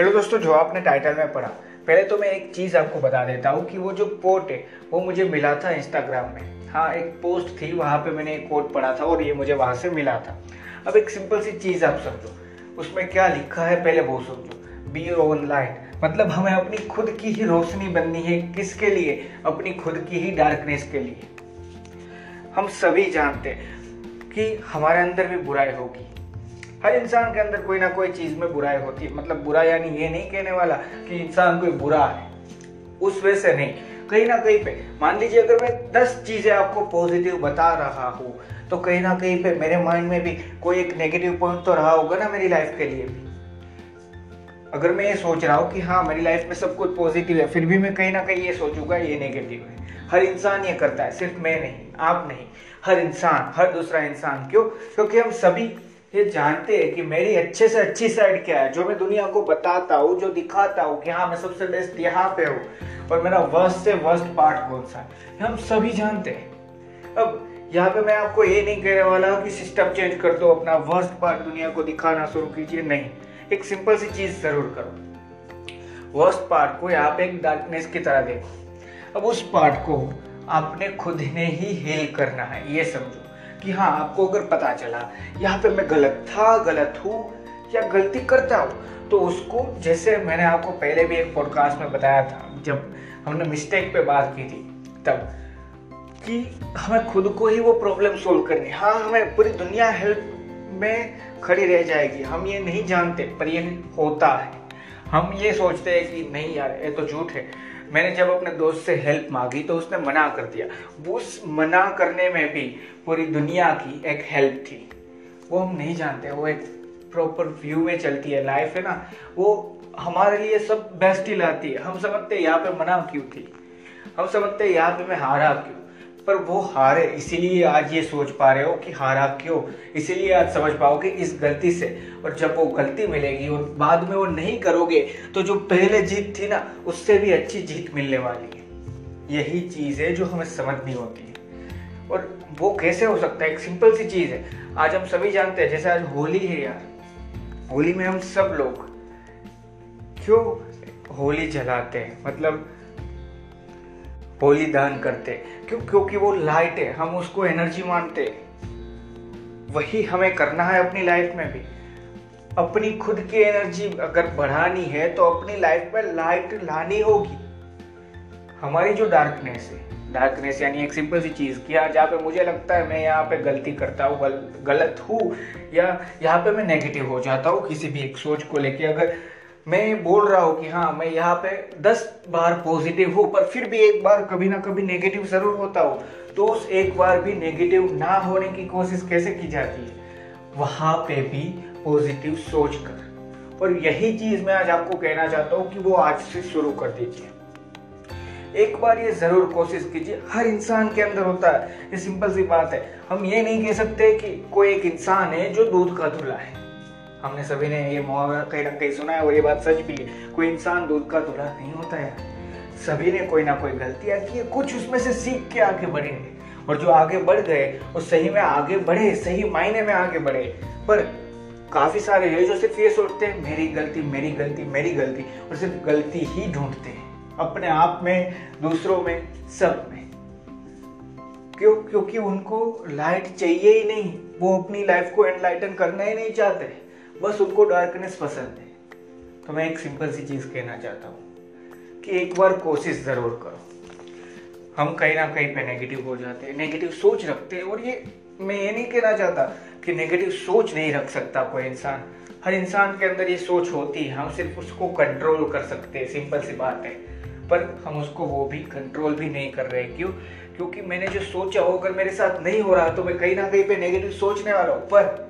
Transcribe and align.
Hello 0.00 0.12
दोस्तों 0.12 0.38
जो 0.38 0.52
आपने 0.52 0.80
टाइटल 0.80 1.14
में 1.14 1.32
पढ़ा, 1.32 1.48
पहले 1.86 2.02
तो 2.02 2.16
मैं 2.18 2.28
एक 2.28 2.54
चीज़ 2.54 2.76
आपको 2.76 3.00
बता 3.00 3.24
देता 3.24 3.50
हूँ 3.50 3.64
कि 3.64 3.78
वो 3.78 3.92
जो 3.92 4.04
कोट 4.22 4.50
है, 4.50 4.56
वो 4.90 5.00
मुझे 5.00 5.24
मिला 5.24 5.54
था 5.54 5.70
इंस्टाग्राम 5.70 6.30
में। 6.34 6.68
हाँ 6.68 6.94
एक 6.94 7.06
पोस्ट 7.22 7.48
थी, 7.62 7.72
वहाँ 7.72 7.98
पे 7.98 8.10
मैंने 8.10 8.34
एक 8.34 8.48
कोट 8.48 8.72
पढ़ा 8.72 8.94
था 9.00 9.04
और 9.04 9.22
ये 9.22 9.32
मुझे 9.32 9.54
वहाँ 9.54 9.74
से 9.74 9.90
मिला 9.90 10.18
था। 10.18 10.38
अब 10.86 10.96
एक 10.96 11.10
सिंपल 11.10 11.40
सी 11.40 11.52
चीज़ 11.52 11.84
आप 11.84 12.00
समझो, 12.04 12.34
उसमें 12.78 13.08
क्या 13.08 13.26
लिखा 13.28 13.64
है 13.64 13.76
पहले 13.84 14.00
वो 14.00 14.18
समझो 14.20 14.90
बी 14.92 15.10
ओन 15.10 15.46
लाइट 15.48 16.04
मतलब 16.04 16.30
हमें 16.30 16.52
अपनी 16.52 16.76
खुद 16.86 17.16
की 17.20 17.32
ही 17.32 17.44
रोशनी 17.44 17.88
बननी 17.88 18.22
है, 18.22 18.40
किसके 18.52 18.86
लिए? 18.86 19.30
अपनी 19.46 19.74
खुद 19.74 20.06
की 20.10 20.18
ही 20.18 20.30
डार्कनेस 20.30 20.88
के 20.92 20.98
लिए। 20.98 21.28
हम 22.54 22.68
सभी 22.80 23.10
जानते 23.10 23.50
हैं 23.50 24.30
कि 24.30 24.54
हमारे 24.66 25.00
अंदर 25.00 25.26
भी 25.26 25.36
बुराई 25.36 25.72
होगी। 25.72 26.06
हर 26.84 26.94
इंसान 26.94 27.32
के 27.34 27.40
अंदर 27.40 27.62
कोई 27.62 27.78
ना 27.78 27.88
कोई 27.88 28.08
चीज़ 28.08 28.38
में 28.38 28.52
बुराई 28.52 28.76
होती 28.76 29.04
है। 29.04 29.14
मतलब 29.14 29.42
बुरा 29.44 29.62
यानी 29.62 29.88
ये 29.96 30.08
नहीं 30.08 30.30
कहने 30.30 30.52
वाला 30.52 30.74
कि 30.74 31.16
इंसान 31.16 31.60
कोई 31.60 31.70
बुरा 31.70 32.04
है। 32.04 32.28
उस 33.02 33.22
वजह 33.24 33.34
से 33.34 33.52
नहीं। 33.54 33.72
कहीं 34.10 34.26
ना 34.26 34.36
कहीं 34.36 34.58
पे, 34.64 34.70
मान 35.02 35.18
लीजिए 35.18 35.40
अगर 35.40 35.62
मैं 35.62 35.70
दस 35.92 36.22
चीज़ें 36.26 36.50
आपको 36.52 36.80
पॉजिटिव 36.86 37.36
बता 37.38 37.68
रहा 37.74 38.08
हूँ 38.08 38.38
तो 38.70 38.78
कहीं 38.78 39.00
ना 39.00 39.14
कहीं 39.14 39.42
पे 39.42 39.54
मेरे 39.54 39.76
माइंड 39.76 40.08
में 40.08 40.22
भी 40.22 40.32
कोई 40.62 40.78
एक 40.78 40.96
नेगेटिव 40.96 41.36
पॉइंट 41.40 41.64
तो 41.64 41.74
रहा 41.74 41.90
होगा 41.90 42.16
ना 42.16 42.28
मेरी 42.28 42.48
लाइफ 42.48 42.74
के 42.78 42.84
लिए 42.84 43.04
भी। 43.04 43.28
अगर 44.74 44.92
मैं 44.92 45.04
ये 45.04 45.14
सोच 45.16 45.44
रहा 45.44 45.56
हूँ 45.56 45.70
कि 45.72 45.80
हाँ 45.80 46.02
मेरी 46.04 46.20
लाइफ 46.20 46.44
में 46.48 46.54
सब 46.54 46.76
कुछ 46.76 46.96
पॉजिटिव 46.96 47.36
है, 47.36 47.46
फिर 47.46 47.66
भी 47.66 47.78
मैं 47.78 47.94
कहीं 47.94 48.12
ना 48.12 48.22
कहीं 48.24 48.36
ये 48.36 48.52
सोचूँगा, 48.52 48.96
ये 48.96 49.18
नेगेटिव 49.18 49.66
है। 49.68 50.08
हर 50.10 50.22
इंसान 50.22 50.64
ये 50.64 50.72
करता 50.72 51.04
है, 51.04 51.10
सिर्फ़ 51.10 51.38
मैं 51.38 51.60
नहीं, 51.60 51.92
आप 52.00 52.26
नहीं। 52.28 52.46
हर 52.84 52.98
इंसान, 52.98 53.52
हर 53.56 53.72
दूसरा 53.72 54.00
इंसान। 54.00 54.48
क्यों? 54.50 54.64
क्योंकि 54.64 55.18
हम 55.18 55.30
सभी 55.30 55.66
ये 56.14 56.24
जानते 56.24 56.76
हैं 56.76 56.94
कि 56.94 57.02
मेरी 57.02 57.34
अच्छे 57.36 57.66
से 57.68 57.78
अच्छी 57.80 58.08
साइड 58.08 58.44
क्या 58.44 58.60
है। 58.60 58.70
जो 58.72 58.84
मैं 58.84 58.96
दुनिया 58.98 59.26
को 59.26 59.42
बताता 59.42 59.96
हूँ, 59.96 60.18
जो 60.20 60.28
दिखाता 60.28 60.82
हूँ 60.82 61.00
कि 61.02 61.10
हाँ 61.10 61.26
मैं 61.28 61.36
सबसे 61.36 61.66
बेस्ट 61.66 62.00
यहाँ 62.00 62.28
पे 62.36 62.44
हूँ, 62.44 62.60
और 63.10 63.22
मेरा 63.22 63.38
वर्स्ट 63.52 63.78
से 63.78 63.92
वर्स्ट 63.96 64.24
पार्ट 64.36 64.68
कौन 64.70 64.82
सा 64.86 64.98
है 64.98 65.38
हम 65.40 65.56
सभी 65.58 65.92
जानते 65.92 66.30
हैं। 66.30 67.14
अब 67.16 67.70
यहाँ 67.74 67.90
पे 67.90 68.00
मैं 68.00 68.16
आपको 68.16 68.44
ये 68.44 68.62
नहीं 68.62 68.82
कहने 68.82 69.02
वाला 69.02 69.28
कि 69.40 69.50
सिस्टम 69.50 69.92
चेंज 69.92 70.20
कर 70.20 70.38
दो, 70.38 70.48
अपना 70.48 70.74
वर्स्ट 70.88 71.20
पार्ट 71.20 71.42
दुनिया 71.42 71.68
को 71.68 71.82
दिखाना 71.82 72.26
शुरू 72.26 72.46
कीजिए। 72.48 72.82
नहीं, 72.82 73.10
एक 73.52 73.64
सिंपल 73.64 73.96
सी 73.96 74.10
चीज़ 74.10 74.40
ज़रूर 74.42 74.74
करो। 74.76 76.18
वर्स्ट 76.18 76.48
पार्ट 76.50 76.80
को 76.80 76.90
यहाँ 76.90 77.10
पे 77.10 77.24
एक 77.24 77.40
डार्कनेस 77.42 77.86
की 77.86 77.98
तरह 78.00 78.20
देखो। 78.22 79.18
अब 79.18 79.24
उस 79.24 79.48
पार्ट 79.52 79.74
को 79.86 80.02
आपने 80.50 80.88
खुद 80.96 81.20
ने 81.34 81.46
ही 81.46 81.74
हेल 81.76 82.14
करना 82.14 82.44
है, 82.44 82.62
ये 82.74 82.84
समझो। 82.84 83.28
कि 83.62 83.72
हाँ 83.72 83.90
आपको 84.00 84.26
अगर 84.26 84.46
पता 84.46 84.72
चला, 84.72 85.08
यहाँ 85.40 85.58
पे 85.58 85.68
मैं 85.68 85.90
गलत 85.90 86.24
था, 86.28 86.56
गलत 86.58 87.02
हूँ, 87.04 87.18
या 87.74 87.82
गलती 87.82 88.20
करता 88.20 88.56
हूँ 88.56 89.08
तो 89.08 89.20
उसको, 89.20 89.80
जैसे 89.80 90.16
मैंने 90.16 90.42
आपको 90.42 90.70
पहले 90.70 91.04
भी 91.04 91.16
एक 91.16 91.34
पॉडकास्ट 91.34 91.78
में 91.78 91.92
बताया 91.92 92.22
था, 92.22 92.60
जब 92.64 92.94
हमने 93.26 93.44
मिस्टेक 93.44 93.92
पे 93.92 94.02
बात 94.02 94.32
की 94.36 94.44
थी, 94.44 94.62
तब, 95.06 95.28
कि 96.26 96.58
हमें 96.76 97.06
खुद 97.06 97.28
को 97.38 97.48
ही 97.48 97.60
वो 97.60 97.72
प्रॉब्लम 97.72 98.16
सोल्व 98.16 98.42
करनी 98.42 98.70
हाँ। 98.70 98.94
हमें 99.00 99.36
पूरी 99.36 99.50
दुनिया 99.50 99.90
हेल्प 99.90 100.36
में 100.72 101.18
खड़ी 101.42 101.66
रह 101.66 101.82
जाएगी, 101.82 102.22
हम 102.22 102.46
ये 102.46 102.58
नहीं 102.58 102.84
जानते, 102.86 103.22
पर 103.22 103.48
ये 103.48 103.60
होता 103.96 104.28
है। 104.28 104.52
हम 105.10 105.32
ये 105.36 105.52
सोचते 105.52 105.90
हैं 105.90 106.10
कि 106.10 106.30
नहीं 106.32 106.54
यार, 106.54 106.70
ये 106.70 106.90
तो 106.90 107.06
झूठ 107.06 107.32
है। 107.32 107.46
मैंने 107.90 108.16
जब 108.16 108.30
अपने 108.30 108.50
दोस्त 108.50 108.86
से 108.86 108.94
हेल्प 108.96 109.28
मांगी 109.30 109.62
तो 109.62 109.76
उसने 109.76 109.98
मना 109.98 110.28
कर 110.28 110.42
दिया। 110.42 110.66
उस 111.12 111.42
मना 111.46 111.84
करने 111.90 112.28
में 112.30 112.52
भी 112.52 112.62
पूरी 113.06 113.26
दुनिया 113.26 113.70
की 113.74 114.02
एक 114.06 114.24
हेल्प 114.26 114.64
थी। 114.66 114.90
वो 115.50 115.58
हम 115.58 115.76
नहीं 115.76 115.94
जानते, 115.96 116.30
वो 116.30 116.48
एक 116.48 116.60
प्रॉपर 117.12 117.46
व्यू 117.62 117.76
में 117.76 117.98
चलती 117.98 118.30
है 118.30 118.44
लाइफ 118.44 118.76
है 118.76 118.82
ना? 118.82 119.10
वो 119.36 119.76
हमारे 119.98 120.38
लिए 120.38 120.58
सब 120.58 120.90
बेस्ट 120.98 121.28
ही 121.28 121.36
लाती 121.36 121.70
है। 121.70 121.78
हम 121.78 121.98
समझते 121.98 122.36
यहाँ 122.36 122.58
पे 122.58 122.78
मना 122.78 123.08
क्यों 123.12 123.22
थी? 123.22 123.52
हम 124.16 124.26
समझते 124.26 124.66
यहाँ 124.66 124.90
पे 124.90 125.04
मैं 125.04 125.16
हारा 125.16 125.54
क्यों? 125.54 125.76
पर 126.26 126.34
वो 126.36 126.60
हारे, 126.60 127.04
इसीलिए 127.06 127.62
आज 127.64 127.92
ये 127.94 128.02
सोच 128.02 128.30
पा 128.30 128.52
रहे 128.52 128.64
हो 128.64 128.72
कि 128.74 128.92
हारा 128.92 129.26
क्यों? 129.42 129.62
इसीलिए 129.94 130.32
आज 130.32 130.52
समझ 130.54 130.72
पाओगे 130.72 131.08
इस 131.08 131.36
गलती 131.42 131.72
से, 131.72 131.98
और 132.24 132.34
जब 132.34 132.56
वो 132.56 132.64
गलती 132.66 133.06
मिलेगी 133.06 133.48
और 133.48 133.62
बाद 133.78 134.08
में 134.08 134.16
वो 134.16 134.24
नहीं 134.26 134.58
करोगे 134.60 135.00
तो 135.34 135.42
जो 135.42 135.54
पहले 135.54 136.02
जीत 136.02 136.34
थी 136.38 136.48
ना, 136.48 136.72
उससे 136.86 137.18
भी 137.18 137.30
अच्छी 137.30 137.62
जीत 137.62 137.94
मिलने 137.94 138.18
वाली 138.18 138.50
है। 138.54 138.60
यही 139.36 139.60
चीज़ 139.60 140.02
है 140.02 140.12
जो 140.14 140.24
हमें 140.24 140.44
समझनी 140.44 140.92
होती 140.92 141.22
है। 141.22 142.08
और 142.10 142.38
वो 142.58 142.76
कैसे 142.80 143.04
हो 143.04 143.16
सकता 143.16 143.44
है? 143.44 143.50
एक 143.52 143.58
सिंपल 143.58 143.96
सी 143.96 144.04
चीज़ 144.04 144.30
है। 144.30 144.44
आज 144.78 144.94
हम 144.94 145.06
सभी 145.06 145.30
जानते 145.30 145.62
हैं, 145.62 145.68
जैसे 145.68 145.90
आज 145.90 146.02
होली 146.16 146.38
है 146.38 146.62
यार। 146.62 146.82
होली 147.70 147.92
में 147.94 148.04
हम 148.04 148.18
सब 148.18 148.54
लोग 148.58 148.88
क्यों 150.24 150.42
होली 151.16 151.46
जलाते 151.46 151.98
हैं? 151.98 152.18
मतलब 152.26 152.68
होली 154.42 154.66
दान 154.66 154.98
करते। 154.98 155.32
क्यों 155.68 155.80
क्योंकि 155.80 156.16
वो 156.16 156.32
लाइट 156.34 156.78
है 156.78 156.92
हम 156.92 157.16
उसको 157.16 157.46
एनर्जी 157.46 157.82
मानते। 157.82 158.24
वही 159.72 160.02
हमें 160.02 160.34
करना 160.34 160.64
है 160.64 160.88
अपनी 160.88 161.02
लाइफ 161.02 161.34
में 161.36 161.46
भी। 161.52 161.60
अपनी 162.58 162.92
खुद 162.92 163.20
की 163.30 163.42
एनर्जी 163.42 163.88
अगर 164.00 164.26
बढ़ानी 164.36 164.84
है 164.84 165.08
तो 165.14 165.24
अपनी 165.24 165.56
लाइफ 165.60 165.90
में 165.94 166.12
लाइट 166.14 166.54
लानी 166.64 167.00
होगी। 167.00 167.36
हमारी 168.60 168.94
जो 168.94 169.08
डार्कनेस 169.08 169.70
है 169.72 169.88
डार्कनेस 170.12 170.60
यानी 170.62 170.82
एक 170.82 170.92
सिंपल 170.92 171.20
सी 171.20 171.28
चीज़ 171.30 171.58
कि 171.58 171.72
जहाँ 171.72 172.06
पे 172.06 172.16
मुझे 172.16 172.44
लगता 172.44 172.76
है 172.76 172.88
मैं 172.88 173.00
यहाँ 173.02 173.22
पे 173.24 173.36
गलती 173.42 173.72
करता 173.72 174.04
हूँ 174.04 174.18
गल, 174.20 174.32
गलत 174.62 175.04
हूँ 175.08 175.36
या 175.74 175.84
यहाँ 176.22 176.38
पे 176.38 176.50
मैं 176.50 176.64
नेगेटिव 176.64 177.06
हो 177.08 177.20
जाता 177.20 177.50
हूँ 177.50 177.68
किसी 177.68 177.88
भी 177.88 178.00
एक 178.00 178.16
सोच 178.16 178.42
को 178.42 178.58
लेके। 178.58 178.84
अगर 178.84 179.14
मैं 179.70 180.02
बोल 180.04 180.28
रहा 180.28 180.40
हूँ 180.40 180.60
कि 180.60 180.68
हाँ 180.68 180.92
मैं 180.92 181.06
यहाँ 181.06 181.34
पे 181.34 181.50
दस 181.80 182.02
बार 182.30 182.52
पॉजिटिव 182.54 183.14
हूँ, 183.14 183.24
पर 183.32 183.44
फिर 183.44 183.68
भी 183.68 183.78
एक 183.78 184.02
बार 184.02 184.24
कभी 184.24 184.48
ना 184.48 184.58
कभी 184.58 184.82
नेगेटिव 184.82 185.24
ज़रूर 185.24 185.56
होता 185.56 185.80
हूँ। 185.80 186.00
तो 186.36 186.46
उस 186.46 186.66
एक 186.70 186.96
बार 186.96 187.20
भी 187.20 187.34
नेगेटिव 187.34 187.92
ना 187.92 188.16
होने 188.16 188.48
की 188.48 188.64
कोशिश 188.66 189.04
कैसे 189.08 189.30
की 189.30 189.48
जाती 189.48 189.82
है? 189.82 189.92
वहाँ 190.56 190.96
पे 190.98 191.20
भी 191.22 191.42
पॉजिटिव 191.84 192.34
सोच 192.50 192.76
कर। 192.76 193.58
और 193.62 193.76
यही 193.76 194.12
चीज़ 194.18 194.42
मैं 194.44 194.54
आज 194.54 194.70
आपको 194.70 194.96
कहना 194.96 195.26
चाहता 195.28 195.56
हूँ 195.56 195.70
कि 195.72 195.78
वो 195.78 195.94
आज 195.94 196.18
से 196.22 196.42
शुरू 196.42 196.72
कर 196.72 196.90
दीजिए। 196.90 198.62
एक 198.62 198.76
बार 198.80 198.98
ये 198.98 199.12
ज़रूर 199.12 199.44
कोशिश 199.52 199.90
कीजिए। 199.92 200.22
हर 200.30 200.46
इंसान 200.46 200.88
के 200.94 201.02
अंदर 201.02 201.22
होता 201.22 201.50
है। 201.50 201.68
ये 201.92 201.98
सिंपल 201.98 202.32
सी 202.34 202.42
बात 202.44 202.72
है। 202.72 202.82
हम 203.08 203.24
ये 203.24 203.42
नहीं 203.42 203.64
कह 203.66 203.72
सकते 203.74 204.12
कि 204.18 204.36
कोई 204.52 204.72
एक 204.72 204.86
इंसान 204.86 205.32
है 205.32 205.52
जो 205.52 205.64
दूध 205.64 205.96
का 205.98 206.08
धुला 206.08 206.34
है। 206.34 206.59
हमने 207.22 207.44
सभी 207.44 207.68
ने 207.68 207.94
ये 207.94 208.00
मुहावरा 208.00 208.44
कहीं 208.44 208.64
ना 208.64 208.70
कहीं 208.70 208.90
सुना 208.90 209.12
है 209.12 209.20
और 209.20 209.34
ये 209.34 209.40
बात 209.40 209.62
सच 209.62 209.76
भी 209.76 209.96
है। 209.96 210.28
कोई 210.28 210.48
इंसान 210.48 210.86
दूध 210.86 211.10
का 211.10 211.20
धुला 211.20 211.56
नहीं 211.60 211.72
होता 211.72 211.96
है 211.96 212.16
सभी 212.76 213.12
ने 213.12 213.26
कोई 213.26 213.42
ना 213.42 213.54
कोई 213.54 213.70
गलतियाँ 213.70 214.20
की 214.20 214.48
कुछ 214.48 214.76
उसमें 214.76 214.98
से 214.98 215.12
सीख 215.12 215.48
के 215.52 215.60
आगे 215.60 215.86
बढ़ेंगे। 215.86 216.40
और 216.68 216.78
जो 216.78 216.88
आगे 216.88 217.18
बढ़ 217.18 217.40
गए, 217.40 217.80
वो 217.92 218.00
सही 218.00 218.30
में 218.30 218.40
आगे 218.40 218.78
बढ़े, 218.78 219.14
सही 219.14 219.44
मायने 219.44 219.82
में 219.82 219.94
आगे 219.94 220.18
बढ़े। 220.18 220.60
पर 220.88 221.00
काफ़ी 221.72 222.00
सारे 222.00 222.28
हैं 222.28 222.46
जो 222.46 222.56
सिर्फ़ 222.56 222.80
ये 222.80 222.90
सोचते 222.90 223.26
हैं, 223.26 223.50
मेरी 223.50 223.66
गलती 223.66 224.02
मेरी 224.02 224.30
गलती 224.30 224.64
मेरी 224.64 224.90
गलती। 224.90 225.22
और 225.22 225.56
सिर्फ़ 225.56 225.86
गलती 225.86 226.18
ही 226.18 226.52
ढूंढते 226.52 226.88
हैं, 226.88 227.36
अपने 227.36 227.68
आप 227.68 228.00
में, 228.02 228.34
दूसरों 228.62 229.02
में, 229.02 229.48
सब 229.48 229.86
में। 229.90 230.10
क्यों? 231.58 231.76
क्योंकि 231.76 232.18
उनको 232.18 232.84
लाइट 232.88 233.36
चाहिए 233.36 233.78
ही 233.78 233.84
नहीं। 233.84 234.18
वो 234.40 234.62
अपनी 234.62 234.84
लाइफ 234.84 235.12
को 235.16 235.26
एनलाइटन 235.26 235.74
करना 235.74 236.04
ही 236.04 236.14
नहीं 236.14 236.30
चाहते। 236.30 236.89
बस 237.22 237.40
उनको 237.40 237.64
डार्कनेस 237.64 238.14
पसंद 238.16 238.58
है। 238.58 238.68
तो 239.46 239.52
मैं 239.52 239.70
एक 239.70 239.78
सिंपल 239.78 240.12
सी 240.12 240.22
चीज़ 240.26 240.46
कहना 240.46 240.76
चाहता 240.76 241.08
हूँ 241.08 242.02
कि 242.02 242.10
एक 242.12 242.34
बार 242.34 242.52
कोशिश 242.58 243.02
ज़रूर 243.04 243.40
करो। 243.42 243.58
हम 244.76 244.94
कहीं 244.94 245.14
ना 245.14 245.26
कहीं 245.26 245.54
पे 245.54 245.66
नेगेटिव 245.66 246.06
हो 246.06 246.16
जाते 246.16 246.46
हैं 246.46 246.56
नेगेटिव 246.56 246.90
सोच 246.92 247.24
रखते 247.26 247.56
हैं, 247.56 247.62
और 247.62 247.80
ये 247.80 248.02
मैं 248.40 248.56
ये 248.56 248.70
नहीं 248.72 248.84
कहना 248.86 249.16
चाहता 249.16 249.44
कि 249.84 249.94
नेगेटिव 249.94 250.30
सोच 250.30 250.74
नहीं 250.74 250.92
रख 250.92 251.10
सकता 251.10 251.42
कोई 251.44 251.62
इंसान। 251.62 252.04
हर 252.44 252.54
इंसान 252.54 252.96
के 252.98 253.06
अंदर 253.06 253.30
ये 253.30 253.36
सोच 253.36 253.72
होती 253.72 254.04
है, 254.04 254.14
हम 254.14 254.30
सिर्फ़ 254.36 254.58
उसको 254.60 254.88
कंट्रोल 254.94 255.48
कर 255.50 255.62
सकते 255.66 255.98
हैं 255.98 256.06
सिंपल 256.08 256.40
सी 256.40 256.56
बात 256.56 256.82
है। 256.84 256.94
पर 257.48 257.62
हम 257.84 258.00
उसको 258.00 258.24
वो 258.26 258.44
भी 258.44 258.58
कंट्रोल 258.68 259.14
भी 259.14 259.28
नहीं 259.28 259.50
कर 259.52 259.66
रहे 259.66 259.84
क्यों? 259.86 260.08
क्योंकि 260.56 260.80
मैंने 260.82 261.06
जो 261.08 261.20
सोचा 261.22 261.60
हो 261.60 261.76
अगर 261.78 261.92
मेरे 261.92 262.10
साथ 262.10 262.40
नहीं 262.42 262.60
हो 262.60 262.74
रहा 262.74 262.88
तो 262.88 263.04
मैं 263.04 263.18
कहीं 263.18 263.36
ना 263.36 263.48
कहीं 263.48 263.64
पे 263.64 263.76
नेगेटिव 263.76 264.10
सोचने 264.12 264.52
वाला 264.52 264.74
हूँ। 264.74 264.86
पर 264.88 265.28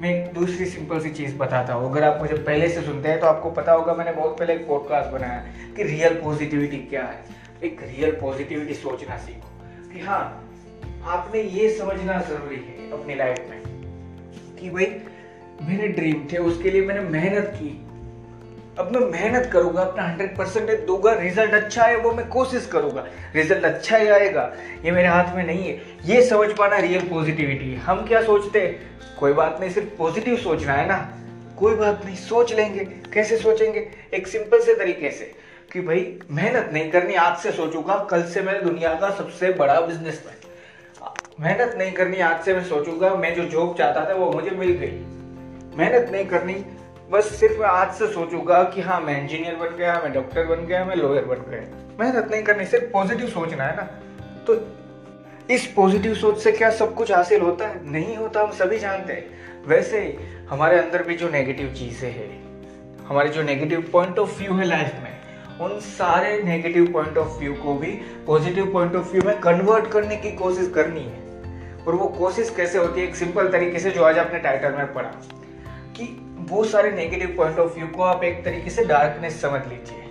मैं 0.00 0.10
एक 0.10 0.32
दूसरी 0.34 0.66
सिंपल 0.66 1.00
सी 1.00 1.10
चीज़ 1.10 1.36
बताता 1.36 1.74
हूँ। 1.74 1.90
अगर 1.90 2.04
आप 2.04 2.20
मुझे 2.20 2.36
पहले 2.36 2.68
से 2.68 2.82
सुनते 2.82 3.08
हैं 3.08 3.20
तो 3.20 3.26
आपको 3.26 3.50
पता 3.50 3.72
होगा 3.72 3.94
मैंने 3.94 4.12
बहुत 4.12 4.38
पहले 4.38 4.54
एक 4.54 4.66
पॉडकास्ट 4.68 5.10
बनाया 5.10 5.44
कि 5.76 5.82
रियल 5.82 6.14
पॉजिटिविटी 6.14 6.76
क्या 6.76 7.02
है। 7.02 7.24
एक 7.64 7.82
रियल 7.82 8.10
पॉजिटिविटी 8.20 8.74
सोचना 8.74 9.16
सीखो 9.16 9.92
कि 9.92 10.00
हाँ 10.00 10.50
आपने 11.04 11.42
ये 11.42 11.68
समझना 11.78 12.20
ज़रूरी 12.20 12.56
है 12.56 12.90
अपनी 12.92 13.14
लाइफ 13.14 13.46
में 13.50 13.62
कि 14.60 14.70
भाई 14.70 14.86
मेरे 15.62 15.88
ड्रीम 15.88 16.26
थे, 16.32 16.36
उसके 16.36 16.70
लिए 16.70 16.82
मैंने 16.82 17.00
मेहनत 17.00 17.52
की। 17.54 17.83
अब 18.78 18.92
मैं 18.92 19.00
मेहनत 19.00 19.50
करूँगा, 19.52 19.82
अपना 19.82 20.02
हंड्रेड 20.02 20.36
परसेंट 20.36 20.86
दूँगा 20.86 21.12
रिज़ल्ट 21.12 21.50
अच्छा 21.50 21.82
है 21.82 21.96
वो 21.96 22.12
मैं 22.12 22.28
कोशिश 22.28 22.66
करूँगा। 22.66 23.06
रिज़ल्ट 23.34 23.64
अच्छा 23.64 23.96
ही 23.96 24.08
आएगा, 24.08 24.52
ये 24.84 24.90
मेरे 24.90 25.08
हाथ 25.08 25.36
में 25.36 25.46
नहीं 25.46 25.68
है। 25.68 25.82
ये 26.04 26.26
समझ 26.26 26.50
पाना 26.56 26.76
रियल 26.76 27.08
पॉजिटिविटी 27.08 27.72
है। 27.72 27.78
हम 27.78 28.06
क्या 28.06 28.22
सोचते 28.22 28.60
हैं? 28.60 29.00
कोई 29.20 29.32
बात 29.32 29.56
नहीं, 29.60 29.70
सिर्फ़ 29.70 29.88
पॉजिटिव 29.98 30.36
सोचना 30.36 30.72
है 30.72 30.88
ना? 30.88 31.14
कोई 31.58 31.74
बात 31.74 32.02
नहीं, 32.04 32.16
सोच 32.16 32.52
लेंगे। 32.52 32.84
कैसे 32.84 33.36
सोचेंगे? 33.36 33.90
एक 34.14 34.26
सिंपल 34.26 34.60
से 34.60 34.74
तरीके 34.74 35.10
से। 35.10 35.34
कि 35.72 35.80
भाई, 35.80 36.18
मेहनत 36.30 36.70
नहीं 36.72 36.90
करनी, 36.90 37.14
आज 37.14 37.38
से 37.38 37.52
सोचूँगा, 37.52 38.06
कल 38.10 38.22
से 38.22 38.40
मैं 38.40 38.64
दुनिया 38.64 38.94
का 38.94 39.10
सबसे 39.10 39.52
बड़ा 39.52 39.80
बिजनेसमैन 39.80 40.44
मेहनत 41.40 41.74
नहीं 41.78 41.92
करनी, 41.92 42.20
आज 42.20 42.44
से 42.44 42.54
मैं 42.54 42.64
सोचूँगा, 42.64 43.14
मैं 43.14 43.34
जो 43.34 43.44
जॉब 43.44 43.78
चाहता 43.78 44.08
था, 44.08 44.14
वो 44.14 44.32
मुझे 44.32 44.50
मिल 44.50 44.70
गई। 44.70 44.90
मेहनत 45.78 46.08
नहीं 46.12 46.26
करनी 46.26 46.66
बस 47.10 47.24
सिर्फ़ 47.40 47.58
मैं 47.58 47.66
आज 47.66 47.92
से 47.94 48.06
सोचूँगा 48.06 48.62
कि 48.64 48.80
हाँ 48.80 49.00
मैं 49.00 49.20
इंजीनियर 49.22 49.54
बन 49.54 49.76
गया, 49.76 50.00
मैं 50.04 50.12
डॉक्टर 50.12 50.46
बन 50.46 50.64
गया, 50.66 50.84
मैं 50.84 50.96
लॉयर 50.96 51.24
बन 51.24 51.50
गया। 51.50 51.60
मेहनत 52.00 52.30
नहीं 52.30 52.42
करनी, 52.42 52.64
सिर्फ़ 52.64 52.84
पॉजिटिव 52.84 53.26
सोचना 53.26 53.64
है 53.64 53.76
ना। 53.76 53.82
तो 54.46 54.56
इस 55.50 55.66
पॉजिटिव 55.66 56.14
सोच 56.14 56.38
से 56.38 56.52
क्या 56.52 56.70
सब 56.70 56.94
कुछ 56.94 57.12
हासिल 57.12 57.40
होता 57.40 57.66
है? 57.66 57.90
नहीं 57.92 58.16
होता, 58.16 58.42
हम 58.42 58.50
सभी 58.50 58.78
जानते 58.78 59.12
हैं। 59.12 59.64
वैसे 59.66 60.00
हमारे 60.50 60.78
अंदर 60.78 61.02
भी 61.02 61.14
जो 61.14 61.28
नेगेटिव 61.28 61.74
चीज़ें 61.74 62.10
है, 62.10 62.28
हमारे 63.06 63.28
जो 63.28 63.42
नेगेटिव 63.42 63.88
पॉइंट 63.92 64.18
ऑफ़ 64.18 64.38
व्यू 64.38 64.54
है 64.54 64.64
लाइफ 64.64 64.94
में, 65.02 65.12
उन 65.60 65.78
सारे 65.80 66.42
नेगेटिव 66.42 66.92
पॉइंट 66.92 67.18
ऑफ़ 67.18 67.38
व्यू 67.38 67.54
को 67.54 67.74
भी 67.74 67.92
पॉजिटिव 68.26 68.72
पॉइंट 68.72 68.96
ऑफ़ 68.96 69.12
व्यू 69.12 69.22
में 69.22 69.38
कन्वर्ट 69.40 69.86
करने 69.86 70.16
की 70.16 70.32
कोशिश 70.32 70.72
करनी 70.74 71.00
है। 71.00 71.22
और 71.84 71.94
वो 71.94 72.08
कोशिश 72.08 72.50
कैसे 72.50 72.78
होती 72.78 73.00
है? 73.00 73.08
एक 73.08 73.16
सिंपल 73.16 73.48
तरीके 73.48 73.78
से 73.78 73.90
जो 73.90 74.04
आज 74.04 74.18
आपने 74.18 74.38
टाइटल 74.38 74.72
में 74.72 74.92
पढ़ा, 74.94 75.10
कि 75.96 76.04
वो 76.44 76.62
सारे 76.64 76.90
नेगेटिव 76.90 77.34
पॉइंट 77.36 77.58
ऑफ़ 77.58 77.74
व्यू 77.74 77.86
को 77.86 78.02
आप 78.02 78.24
एक 78.24 78.44
तरीके 78.44 78.70
से 78.70 78.84
डार्कनेस 78.84 79.40
समझ 79.40 79.60
लीजिए 79.68 80.02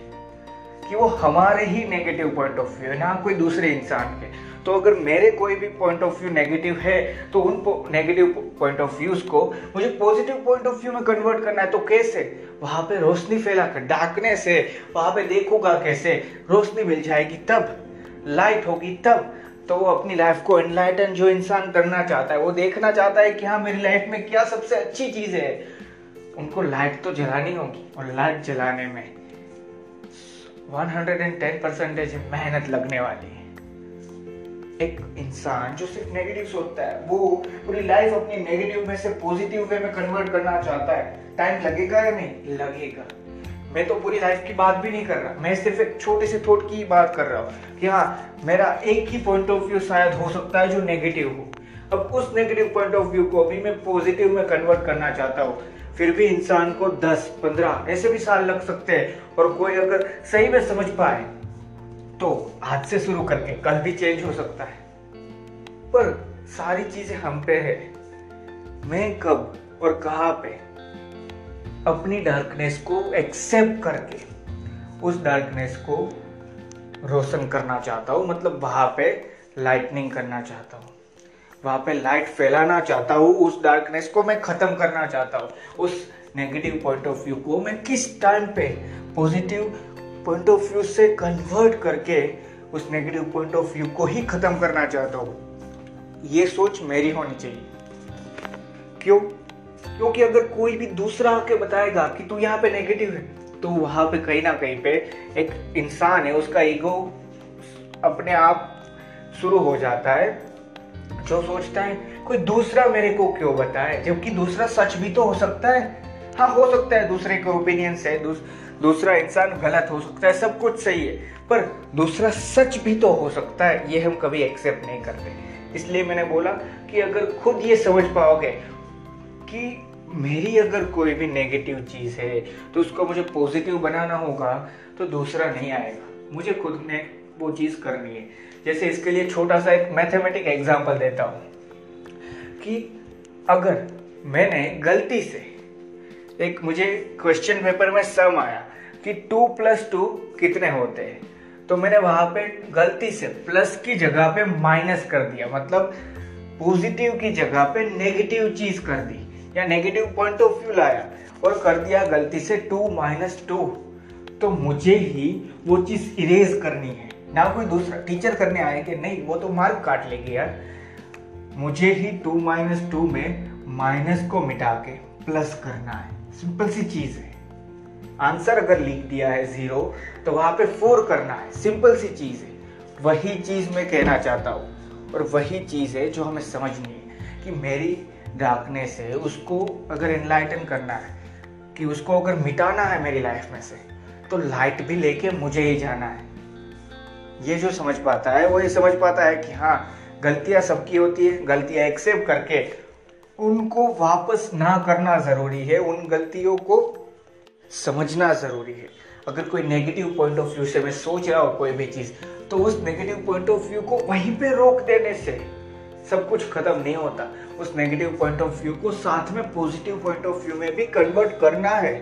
कि 0.89 0.95
वो 0.95 1.07
हमारे 1.15 1.65
ही 1.65 1.83
नेगेटिव 1.88 2.30
पॉइंट 2.30 2.59
ऑफ़ 2.59 2.80
व्यू 2.80 2.89
है, 2.91 2.97
ना 3.00 3.13
कोई 3.24 3.33
दूसरे 3.33 3.68
इंसान 3.68 4.19
के। 4.21 4.31
तो 4.63 4.74
अगर 4.74 4.94
मेरे 5.00 5.30
कोई 5.31 5.56
भी 5.56 5.68
पॉइंट 5.80 6.03
ऑफ़ 6.03 6.19
व्यू 6.21 6.31
नेगेटिव 6.31 6.80
है 6.80 7.30
तो 7.31 7.41
उन 7.41 7.91
नेगेटिव 7.91 8.33
पॉइंट 8.59 8.80
ऑफ़ 8.80 8.97
व्यूज़ 9.00 9.24
को 9.27 9.45
मुझे 9.75 9.89
पॉजिटिव 10.00 10.41
पॉइंट 10.45 10.68
ऑफ़ 10.68 10.81
व्यू 10.81 10.91
में 10.91 11.03
कन्वर्ट 11.03 11.44
करना 11.44 11.62
है 11.62 11.69
तो 11.71 11.80
कैसे? 11.80 12.24
वहाँ 12.62 12.81
पे 12.83 13.00
रोशनी 13.00 13.38
फैला 13.38 13.65
कर 13.68 13.79
डार्कनेस 13.86 14.47
है। 14.47 14.59
वहाँ 14.95 15.12
पे 15.12 15.24
देखूँगा 15.27 15.74
कैसे? 15.74 16.21
रोशनी 16.50 16.83
मिल 16.83 17.01
जाएगी 17.01 17.38
तब 17.50 18.24
लाइट 18.27 18.68
होगी 18.68 18.95
तब। 19.06 19.33
तो 19.69 19.75
वो 19.75 19.86
अपनी 19.86 20.15
लाइफ 20.15 20.41
को 20.41 20.59
एनलाइटन 20.59 21.13
जो 21.13 21.29
इंसान 21.29 21.71
करना 21.71 22.03
चाहता 22.03 22.33
है, 22.33 22.39
वो 22.39 22.51
देखना 22.51 22.91
चाहता 22.91 23.21
है 23.21 23.31
कि 23.33 23.45
हाँ 23.45 23.59
मेरी 23.59 23.81
लाइफ 23.81 24.06
में 24.09 24.25
क्या 24.27 24.44
सबसे 24.45 24.75
अच्छी 24.75 25.12
चीज़ 25.12 25.36
है। 25.36 25.73
उनको 26.38 26.62
लाइट 26.62 27.03
तो 27.03 27.13
जलानी 27.13 27.56
होगी 27.56 27.94
और 27.97 28.13
लाइट 28.13 28.41
जलाने 28.41 28.88
में 28.88 29.03
110 30.69 31.63
परसेंटेज 31.63 32.15
मेहनत 32.15 32.69
लगने 32.69 33.00
वाली 33.00 33.27
है। 33.27 33.44
एक 34.81 35.15
इंसान 35.18 35.75
जो 35.75 35.85
सिर्फ़ 35.85 36.13
नेगेटिव 36.13 36.45
सोचता 36.45 36.83
है, 36.83 37.06
वो 37.07 37.44
पूरी 37.47 37.81
लाइफ 37.81 38.13
अपनी 38.13 38.38
नेगेटिव 38.38 38.88
में 38.88 38.97
से 38.97 39.09
पॉजिटिव 39.09 39.65
वे 39.65 39.80
में 39.80 39.91
कन्वर्ट 39.91 40.30
करना 40.30 40.62
चाहता 40.62 40.97
है। 40.97 41.35
टाइम 41.38 41.63
लगेगा 41.63 42.00
या 42.00 42.12
नहीं? 42.12 42.57
लगेगा। 42.57 43.06
मैं 43.74 43.88
तो 43.88 43.95
पूरी 43.95 44.19
लाइफ 44.19 44.44
की 44.47 44.53
बात 44.53 44.77
भी 44.77 44.89
नहीं 44.89 45.06
कर 45.06 45.18
रहा। 45.18 45.33
मैं 45.33 45.56
सिर्फ़ 45.56 45.81
एक 45.81 46.01
छोटे 46.01 46.27
से 46.27 46.44
थॉट 46.47 46.69
की 46.69 46.86
बात 46.86 47.15
कर 47.15 47.25
रहा 47.25 47.41
हूँ 47.41 47.79
कि 47.79 47.88
हाँ 47.88 48.38
मेरा 48.44 48.81
एक 48.86 49.09
ही 49.09 49.18
पॉइंट 49.18 49.50
ऑफ़ 49.50 49.63
व्यू 49.63 49.79
शायद 49.79 50.13
हो 50.13 50.29
सकता 50.29 50.59
है 50.59 50.68
जो 50.68 50.81
नेगेटिव 50.81 51.27
हो। 51.29 51.51
अब 51.97 52.06
उस 52.06 52.36
नेगेटिव 52.36 52.71
पॉइंट 52.74 52.95
ऑफ़ 52.95 53.07
व्यू 53.07 53.24
को 53.24 53.44
भी 53.44 53.62
मैं 53.62 53.83
पॉजिटिव 53.83 54.31
में 54.31 54.47
कन्वर्ट 54.47 54.86
करना 54.86 55.12
चाहता 55.12 55.41
हूँ। 55.41 55.73
फिर 55.98 56.12
भी 56.12 56.25
इंसान 56.25 56.74
को 56.74 56.88
10, 56.88 57.30
15 57.44 57.86
ऐसे 57.90 58.10
भी 58.10 58.19
साल 58.19 58.45
लग 58.45 58.62
सकते 58.62 58.98
हैं 58.98 59.36
और 59.36 59.54
कोई 59.54 59.75
अगर 59.75 60.07
सही 60.31 60.48
में 60.48 60.68
समझ 60.68 60.86
पाए 60.90 61.24
तो 62.19 62.60
आज 62.63 62.86
से 62.86 63.00
शुरू 63.00 63.24
करके 63.24 63.54
कल 63.62 63.80
भी 63.81 63.92
चेंज 63.92 64.24
हो 64.24 64.34
सकता 64.34 64.63
है। 64.63 64.78
पर 65.92 66.12
सारी 66.57 66.84
चीज़ें 66.84 67.18
हम 67.18 67.44
पे 67.44 67.60
है। 67.60 67.75
मैं 68.86 69.19
कब 69.19 69.54
और 69.81 70.00
कहा 70.00 70.31
पे? 70.31 70.50
अपनी 71.88 72.19
डार्कनेस 72.22 72.78
को 72.78 73.01
एक्सेप्ट 73.13 73.84
करके 73.84 74.18
उस 75.04 75.24
डार्कनेस 75.24 75.78
को 75.78 75.98
रोशन 77.04 77.48
करना 77.48 77.80
चाहता 77.80 78.13
हूँ 78.13 78.28
मतलब 78.28 78.60
वहाँ 78.63 78.94
पे 78.98 79.12
लाइटनिंग 79.57 80.12
करना 80.12 80.42
चाहता 80.42 80.78
हूँ। 80.78 80.89
वहाँ 81.65 81.77
पे 81.80 81.94
लाइट 81.94 82.27
फैलाना 82.27 82.80
चाहता 82.80 83.13
हूँ, 83.13 83.36
उस 83.36 83.62
डार्कनेस 83.63 84.07
को 84.07 84.24
मैं 84.24 84.39
खत्म 84.42 84.75
करना 84.75 85.06
चाहता 85.06 85.38
हूँ। 85.38 85.50
उस 85.80 86.12
नेगेटिव 86.36 86.80
पॉइंट 86.83 87.07
ऑफ़ 87.07 87.24
व्यू 87.25 87.36
को 87.36 87.60
मैं 87.62 87.83
किस 87.83 88.21
टाइम 88.21 88.45
पे 88.45 88.68
पॉजिटिव 89.15 89.63
पॉइंट 90.25 90.50
ऑफ़ 90.50 90.71
व्यू 90.74 90.83
से 90.83 91.07
कन्वर्ट 91.15 91.81
करके 91.81 92.19
उस 92.74 92.89
नेगेटिव 92.92 93.24
पॉइंट 93.24 93.56
ऑफ़ 93.56 93.74
व्यू 93.74 93.86
को 93.88 94.06
ही 94.06 94.21
खत्म 94.21 94.60
करना 94.60 94.86
चाहता 94.86 95.18
हूँ? 95.18 96.21
ये 96.24 96.45
सोच 96.48 96.81
मेरी 96.81 97.10
होनी 97.10 97.36
चाहिए। 97.36 97.65
क्यों? 99.01 99.19
क्योंकि 99.19 100.21
अगर 100.21 100.48
कोई 100.48 100.77
भी 100.77 100.86
दूसरा 100.86 101.31
आके 101.31 101.56
बताएगा 101.56 102.07
कि 102.07 102.24
तू 102.24 102.38
यहाँ 102.39 102.57
पे 102.57 102.69
नेगेटिव 102.69 103.13
है 103.13 103.21
तो 103.62 103.69
वहाँ 103.69 104.06
पे 104.06 104.18
कहीं 104.18 104.42
ना 104.42 104.54
कहीं 104.54 104.81
पे 104.81 104.92
एक 105.38 105.74
इंसान 105.77 106.25
है, 106.25 106.33
उसका 106.33 106.62
ईगो 106.62 107.13
अपने 108.03 108.34
आप 108.34 108.70
शुरू 109.41 109.58
हो 109.58 109.77
जाता 109.77 110.13
है। 110.13 110.52
जो 111.27 111.42
सोचता 111.42 111.82
है 111.82 111.96
कोई 112.25 112.38
दूसरा 112.38 112.86
मेरे 112.86 113.10
को 113.10 113.27
क्यों 113.34 113.56
बताए? 113.56 114.01
जबकि 114.03 114.30
दूसरा 114.30 114.65
सच 114.68 114.96
भी 114.98 115.10
तो 115.10 115.24
हो 115.24 115.34
सकता 115.34 115.70
है। 115.70 116.36
हाँ 116.39 116.48
हो 116.50 116.70
सकता 116.72 116.96
है 116.96 117.08
दूसरे 117.08 117.38
के 117.38 117.50
ओपिनियन 117.50 117.96
से 117.96 118.18
दूस, 118.20 118.44
दूसरा 118.82 119.15
इंसान 119.15 119.50
गलत 119.62 119.88
हो 119.92 120.00
सकता 120.00 120.27
है 120.27 120.34
सब 120.34 120.60
कुछ 120.60 120.80
सही 120.80 121.06
है 121.08 121.15
पर 121.50 121.62
दूसरा 121.96 122.30
सच 122.30 122.77
भी 122.77 122.96
तो 122.96 123.12
हो 123.12 123.30
सकता 123.30 123.65
है 123.65 123.92
ये 123.92 124.00
हम 124.00 124.15
कभी 124.15 124.42
एक्सेप्ट 124.42 124.86
नहीं 124.86 125.01
करते। 125.03 125.32
इसलिए 125.75 126.03
मैंने 126.03 126.24
बोला 126.24 126.51
कि 126.92 127.01
अगर 127.01 127.25
खुद 127.44 127.62
ये 127.63 127.75
समझ 127.77 128.03
पाओगे 128.15 128.51
कि 129.50 129.89
मेरी 130.13 130.58
अगर 130.58 130.86
कोई 130.86 131.13
भी 131.13 131.27
नेगेटिव 131.27 131.80
चीज़ 131.92 132.20
है 132.20 132.39
तो 132.74 132.80
उसको 132.80 133.06
मुझे 133.06 133.22
पॉजिटिव 133.34 133.77
बनाना 133.77 134.15
होगा 134.15 134.53
तो 134.98 135.06
दूसरा 135.08 135.51
नहीं 135.51 135.72
आएगा। 135.72 136.32
मुझे 136.32 136.53
खुद 136.53 136.84
ने 136.88 137.06
वो 137.39 137.51
चीज़ 137.51 137.80
करनी 137.82 138.15
है। 138.15 138.27
जैसे 138.65 138.86
इसके 138.86 139.12
लिए 139.12 139.29
छोटा 139.29 139.60
सा 139.60 139.72
एक 139.72 139.91
मैथमेटिक 139.91 140.48
एग्ज़ाम्पल 140.48 140.98
देता 140.98 141.24
हूँ 141.24 141.41
कि 142.60 142.77
अगर 143.50 143.88
मैंने 144.25 144.63
गलती 144.84 145.22
से 145.22 145.46
एक 146.41 146.63
मुझे 146.63 146.86
क्वेश्चन 147.22 147.62
पेपर 147.63 147.91
में 147.91 148.01
सम 148.03 148.39
आया 148.39 148.60
कि 149.03 149.13
टू 149.29 149.46
प्लस 149.58 149.88
टू 149.91 150.05
कितने 150.39 150.70
होते 150.70 151.01
हैं 151.01 151.22
तो 151.67 151.77
मैंने 151.77 151.98
वहाँ 151.98 152.25
पे 152.25 152.48
गलती 152.72 153.12
से 153.12 153.27
प्लस 153.46 153.75
की 153.86 153.96
जगह 153.96 154.27
पे 154.27 154.46
माइनस 154.46 155.05
कर 155.05 155.29
दिया 155.29 155.48
मतलब 155.48 155.93
पॉजिटिव 156.60 157.13
की 157.13 157.32
जगह 157.32 157.63
पे 157.63 157.89
नेगेटिव 157.89 158.50
चीज़ 158.50 158.82
कर 158.82 158.98
दी, 159.01 159.20
या 159.58 159.65
नेगेटिव 159.67 160.13
पॉइंट 160.15 160.41
ऑफ़ 160.41 160.63
व्यू 160.63 160.75
लाया 160.77 161.10
और 161.43 161.58
कर 161.63 161.77
दिया 161.77 162.05
गलती 162.08 162.39
से 162.39 162.58
टू 162.70 162.88
माइनस 162.91 163.43
टू 163.48 163.65
तो 164.41 164.50
मुझे 164.50 164.96
ही 164.96 165.29
वो 165.67 165.82
चीज़ 165.84 166.10
इरेज 166.20 166.60
करनी 166.63 166.88
है। 166.88 167.10
ना 167.34 167.46
कोई 167.46 167.66
दूसरा 167.66 167.98
टीचर 167.98 168.36
करने 168.36 168.62
आए 168.62 168.84
कि 168.84 168.96
नहीं, 168.96 169.25
वो 169.25 169.36
तो 169.36 169.50
मार्क 169.50 169.84
काट 169.86 170.10
लेगी 170.10 170.36
यार। 170.36 170.62
मुझे 171.56 171.94
ही 171.94 172.18
टू 172.18 172.40
माइनस 172.40 172.92
टू 172.92 173.08
में 173.08 173.52
माइनस 173.68 174.32
को 174.32 174.40
मिटा 174.40 174.74
के 174.74 174.92
प्लस 175.25 175.62
करना 175.63 175.92
है। 175.92 176.32
सिंपल 176.32 176.70
सी 176.70 176.84
चीज़ 176.84 177.20
है। 177.20 177.34
आंसर 178.22 178.63
अगर 178.63 178.80
लिख 178.80 179.06
दिया 179.06 179.30
है 179.30 179.46
ज़ीरो 179.46 179.96
तो 180.25 180.32
वहाँ 180.32 180.52
पे 180.52 180.66
फोर 180.66 181.06
करना 181.10 181.34
है। 181.34 181.52
सिंपल 181.52 181.96
सी 181.96 182.08
चीज़ 182.08 182.44
है। 182.44 182.52
वही 183.02 183.36
चीज़ 183.36 183.70
मैं 183.70 183.90
कहना 183.90 184.18
चाहता 184.18 184.50
हूँ। 184.50 184.74
और 185.13 185.22
वही 185.22 185.60
चीज़ 185.60 185.98
है 185.98 186.10
जो 186.10 186.24
हमें 186.24 186.42
समझनी 186.42 186.94
है 186.94 187.46
कि 187.46 187.52
मेरी 187.52 188.08
डार्कनेस 188.38 188.98
है, 189.00 189.13
उसको 189.13 189.88
अगर 189.92 190.10
इनलाइटन 190.10 190.63
करना 190.63 190.94
है, 190.94 191.24
कि 191.78 191.86
उसको 191.86 192.20
अगर 192.20 192.36
मिटाना 192.36 192.82
है 192.82 193.04
मेरी 193.04 193.20
लाइफ 193.20 193.50
में 193.52 193.62
से 193.62 193.75
तो 194.30 194.38
लाइट 194.38 194.82
भी 194.82 194.96
लेके 194.96 195.32
मुझे 195.32 195.62
ही 195.62 195.80
जाना 195.80 196.06
है। 196.06 196.33
ये 197.43 197.55
जो 197.55 197.71
समझ 197.71 197.95
पाता 197.97 198.31
है, 198.31 198.47
वो 198.47 198.59
ये 198.59 198.69
समझ 198.69 198.93
पाता 198.93 199.25
है 199.25 199.35
कि 199.35 199.53
हाँ 199.53 199.75
गलतियाँ 200.23 200.62
सबकी 200.62 200.97
होती 200.97 201.27
है, 201.27 201.45
गलतियाँ 201.45 201.85
एक्सेप्ट 201.88 202.25
करके 202.27 202.65
उनको 203.39 203.88
वापस 203.95 204.50
ना 204.53 204.77
करना 204.85 205.17
ज़रूरी 205.21 205.63
है, 205.65 205.77
उन 205.79 206.07
गलतियों 206.07 206.55
को 206.57 206.77
समझना 207.71 208.33
ज़रूरी 208.33 208.73
है। 208.73 208.88
अगर 209.27 209.50
कोई 209.50 209.63
नेगेटिव 209.63 210.13
पॉइंट 210.17 210.39
ऑफ़ 210.39 210.53
व्यू 210.55 210.65
से 210.65 210.79
मैं 210.79 210.91
सोच 210.91 211.29
रहा 211.29 211.41
हूँ 211.41 211.57
कोई 211.57 211.71
भी 211.71 211.85
चीज़ 211.88 212.12
तो 212.50 212.57
उस 212.57 212.79
नेगेटिव 212.83 213.23
पॉइंट 213.27 213.50
ऑफ़ 213.50 213.67
व्यू 213.69 213.81
को 213.81 213.97
वहीं 214.07 214.35
पे 214.38 214.55
रोक 214.55 214.81
देने 214.81 215.13
से 215.13 215.39
सब 216.09 216.27
कुछ 216.29 216.51
खत्म 216.51 216.79
नहीं 216.79 216.95
होता। 216.95 217.27
उस 217.59 217.75
नेगेटिव 217.75 218.17
पॉइंट 218.19 218.41
ऑफ़ 218.41 218.62
व्यू 218.62 218.73
को 218.75 218.91
साथ 218.91 219.31
में 219.31 219.43
पॉजिटिव 219.53 220.00
पॉइंट 220.03 220.25
ऑफ़ 220.25 220.45
व्यू 220.45 220.55
में 220.55 220.75
भी 220.75 220.85
कन्वर्ट 220.88 221.39
करना 221.41 221.69
है। 221.69 221.95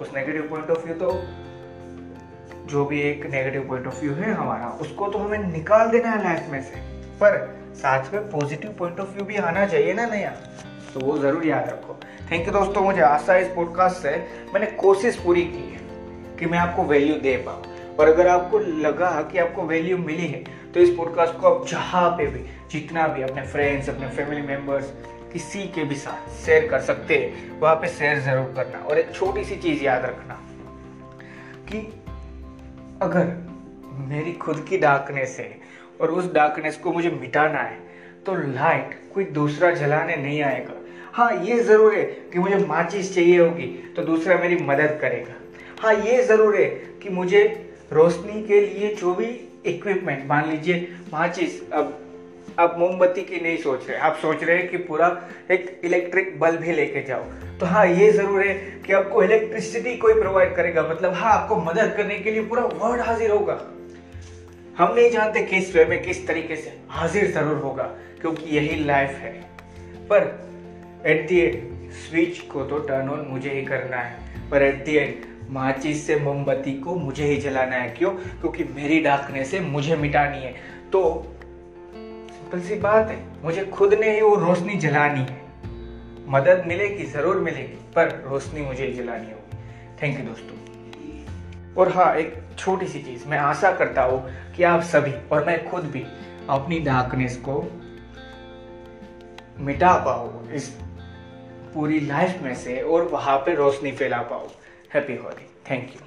उस 0.00 0.12
नेगेटिव 0.14 0.46
पॉइंट 0.50 0.70
ऑफ़ 0.70 0.84
व्यू 0.84 0.94
तो 0.94 1.10
जो 2.68 2.84
भी 2.84 3.00
एक 3.00 3.26
नेगेटिव 3.26 3.66
पॉइंट 3.68 3.86
ऑफ़ 3.86 4.00
व्यू 4.00 4.12
है 4.14 4.32
हमारा, 4.32 4.68
उसको 4.80 5.08
तो 5.08 5.18
हमें 5.18 5.38
निकाल 5.46 5.88
देना 5.90 6.10
है 6.10 6.22
लाइफ 6.24 6.50
में 6.50 6.62
से। 6.62 6.80
पर 7.20 7.36
साथ 7.76 8.12
में 8.14 8.30
पॉजिटिव 8.30 8.74
पॉइंट 8.78 9.00
ऑफ़ 9.00 9.08
व्यू 9.08 9.24
भी 9.24 9.36
आना 9.38 9.66
चाहिए 9.66 9.92
ना 9.94 10.06
नया? 10.06 10.30
तो 10.94 11.00
वो 11.00 11.16
ज़रूर 11.18 11.46
याद 11.46 11.68
रखो। 11.68 11.98
थैंक 12.30 12.46
यू 12.46 12.52
दोस्तों, 12.52 12.82
मुझे 12.82 13.00
आशा 13.00 13.32
है 13.32 13.42
इस 13.42 13.54
पॉडकास्ट 13.54 14.02
से 14.02 14.16
मैंने 14.54 14.66
कोशिश 14.76 15.16
पूरी 15.16 15.42
की 15.44 15.68
है 15.70 16.36
कि 16.38 16.46
मैं 16.46 16.58
आपको 16.58 16.84
वैल्यू 16.84 17.14
दे 17.20 17.36
पाऊँ। 17.46 17.96
और 17.96 18.08
अगर 18.08 18.28
आपको 18.28 18.58
लगा 18.58 19.10
कि 19.22 19.38
आपको 19.38 19.62
वैल्यू 19.64 19.98
मिली 19.98 20.26
है 20.26 20.42
तो 20.74 20.80
इस 20.80 20.90
पॉडकास्ट 20.96 21.38
को 21.40 21.48
आप 21.48 21.66
जहाँ 21.66 22.08
पे 22.10 22.26
भी, 22.26 22.44
जितना 22.70 23.06
भी 23.08 23.22
अपने 23.22 23.42
फ्रेंड्स 23.44 23.88
अपने 23.88 24.08
फैमिली 24.08 24.42
मेंबर्स 24.42 24.92
किसी 25.32 25.62
के 25.68 25.84
भी 25.84 25.94
साथ 25.96 26.28
शेयर 26.44 26.68
कर 26.68 26.80
सकते 26.80 27.16
हैं, 27.16 27.60
वहाँ 27.60 27.74
पे 27.76 27.88
शेयर 27.88 28.20
ज़रूर 28.20 28.52
करना। 28.56 28.78
और 28.80 28.98
एक 28.98 29.12
छोटी 29.14 29.44
सी 29.44 29.56
चीज़ 29.56 29.82
याद 29.84 30.04
रखना 30.04 30.34
कि 31.68 31.80
अगर 33.02 33.26
मेरी 34.08 34.32
खुद 34.34 34.64
की 34.68 34.78
डार्कनेस 34.78 35.36
है 35.40 35.50
और 36.00 36.10
उस 36.10 36.32
डार्कनेस 36.32 36.76
को 36.76 36.92
मुझे 36.92 37.10
मिटाना 37.10 37.58
है 37.58 37.76
तो 38.26 38.34
लाइट 38.34 38.98
कोई 39.14 39.24
दूसरा 39.24 39.70
जलाने 39.72 40.16
नहीं 40.16 40.40
आएगा। 40.42 40.74
हाँ 41.12 41.30
ये 41.44 41.58
ज़रूर 41.60 41.94
है 41.94 42.02
कि 42.32 42.38
मुझे 42.38 42.56
माचिस 42.66 43.14
चाहिए 43.14 43.38
होगी 43.38 43.66
तो 43.96 44.02
दूसरा 44.02 44.38
मेरी 44.38 44.56
मदद 44.64 44.98
करेगा। 45.00 45.34
हाँ 45.80 45.94
ये 45.96 46.22
ज़रूर 46.22 46.56
है 46.56 46.66
कि 47.02 47.10
मुझे 47.10 47.44
रोशनी 47.92 48.42
के 48.42 48.60
लिए 48.60 48.94
जो 48.94 49.14
भी 49.14 49.26
इक्विपमेंट 49.66 50.28
मान 50.28 50.50
लीजिए 50.50 50.96
माचिस 51.12 51.70
अब 51.72 51.98
आप 52.58 52.74
मोमबत्ती 52.78 53.22
की 53.22 53.40
नहीं 53.40 53.56
सोच 53.56 53.88
रहे। 53.88 53.98
आप 53.98 54.16
सोच 54.22 54.42
रहे 54.44 54.56
हैं 54.56 54.68
कि 54.68 54.76
पूरा 54.78 55.08
एक 55.50 55.80
इलेक्ट्रिक 55.84 56.38
बल्ब 56.40 56.62
ही 56.62 56.72
लेके 56.72 57.02
जाओ। 57.02 57.22
तो 57.60 57.66
हाँ 57.66 57.86
ये 57.86 58.10
ज़रूर 58.12 58.42
है 58.42 58.54
कि 58.86 58.92
आपको 58.92 59.22
इलेक्ट्रिसिटी 59.22 59.96
कोई 59.96 60.14
प्रोवाइड 60.14 60.54
करेगा। 60.56 60.82
मतलब 60.82 61.12
हाँ 61.14 61.32
आपको 61.32 61.56
मदद 61.56 61.94
करने 61.96 62.18
के 62.18 62.30
लिए 62.30 62.42
पूरा 62.44 62.62
वर्ल्ड 62.64 63.02
हाजिर 63.02 63.30
होगा। 63.30 63.60
हम 64.78 64.94
नहीं 64.94 65.10
जानते 65.10 65.42
किस 65.42 65.74
वे 65.76 65.84
में 65.84 66.02
किस 66.02 66.26
तरीके 66.26 66.56
से 66.56 66.78
हाजिर 66.90 67.30
ज़रूर 67.30 67.56
होगा, 67.56 67.82
क्योंकि 68.20 68.56
यही 68.56 68.84
लाइफ 68.84 69.10
है। 69.10 69.32
पर 70.10 70.28
एट 71.06 71.26
दी 71.28 71.40
एंड 71.40 71.90
स्विच 71.92 72.38
को 72.52 72.64
तो 72.64 72.78
टर्न 72.78 73.08
ऑन 73.08 73.26
मुझे 73.30 73.50
ही 73.50 73.64
करना 73.64 73.96
है। 73.96 74.50
पर 74.50 74.62
एट 74.62 74.84
दी 74.84 74.96
एंड 74.96 75.24
माचिस 75.50 76.06
से 76.06 76.16
मोमबत्ती 76.16 76.72
को 76.72 76.94
मुझे 76.96 77.24
ही 77.24 77.36
जलाना 77.36 77.76
है। 77.76 77.88
क्यों? 77.90 78.10
क्योंकि 78.10 78.64
मेरी 78.76 79.00
डार्कनेस 79.00 79.50
से 79.50 79.60
मुझे 79.60 79.96
मिटानी 79.96 80.38
है। 80.38 80.54
तो 80.92 81.00
सिंपल 82.48 82.60
सी 82.66 82.74
बात 82.80 83.08
है, 83.08 83.16
मुझे 83.42 83.64
खुद 83.68 83.94
ने 83.94 84.10
ही 84.10 84.20
वो 84.20 84.34
रोशनी 84.36 84.74
जलानी 84.80 85.20
है। 85.20 85.40
मदद 86.28 86.62
मिलेगी, 86.66 87.04
ज़रूर 87.06 87.36
मिलेगी, 87.38 87.76
पर 87.94 88.08
रोशनी 88.26 88.60
मुझे 88.60 88.86
जलानी 88.92 89.26
होगी। 89.26 89.58
थैंक 90.02 90.18
यू 90.18 90.24
दोस्तों। 90.26 91.74
और 91.76 91.92
हाँ 91.92 92.14
एक 92.16 92.32
छोटी 92.58 92.86
सी 92.86 93.02
चीज़, 93.02 93.26
मैं 93.28 93.38
आशा 93.38 93.72
करता 93.72 94.02
हूँ 94.02 94.22
कि 94.56 94.62
आप 94.64 94.82
सभी 94.84 95.12
और 95.32 95.44
मैं 95.46 95.58
खुद 95.70 95.90
भी 95.92 96.04
अपनी 96.50 96.78
डार्कनेस 96.80 97.36
को 97.48 97.60
मिटा 99.60 99.92
पाओ 100.04 100.44
इस 100.50 100.68
पूरी 101.74 102.00
लाइफ 102.00 102.42
में 102.42 102.54
से, 102.56 102.80
और 102.80 103.08
वहाँ 103.08 103.38
पे 103.38 103.54
रोशनी 103.54 103.92
फैला 103.92 104.22
पाओ 104.24 104.48
हैप्पी 104.94 105.16
होली 105.16 105.50
थैंक 105.70 105.94
यू 105.94 106.00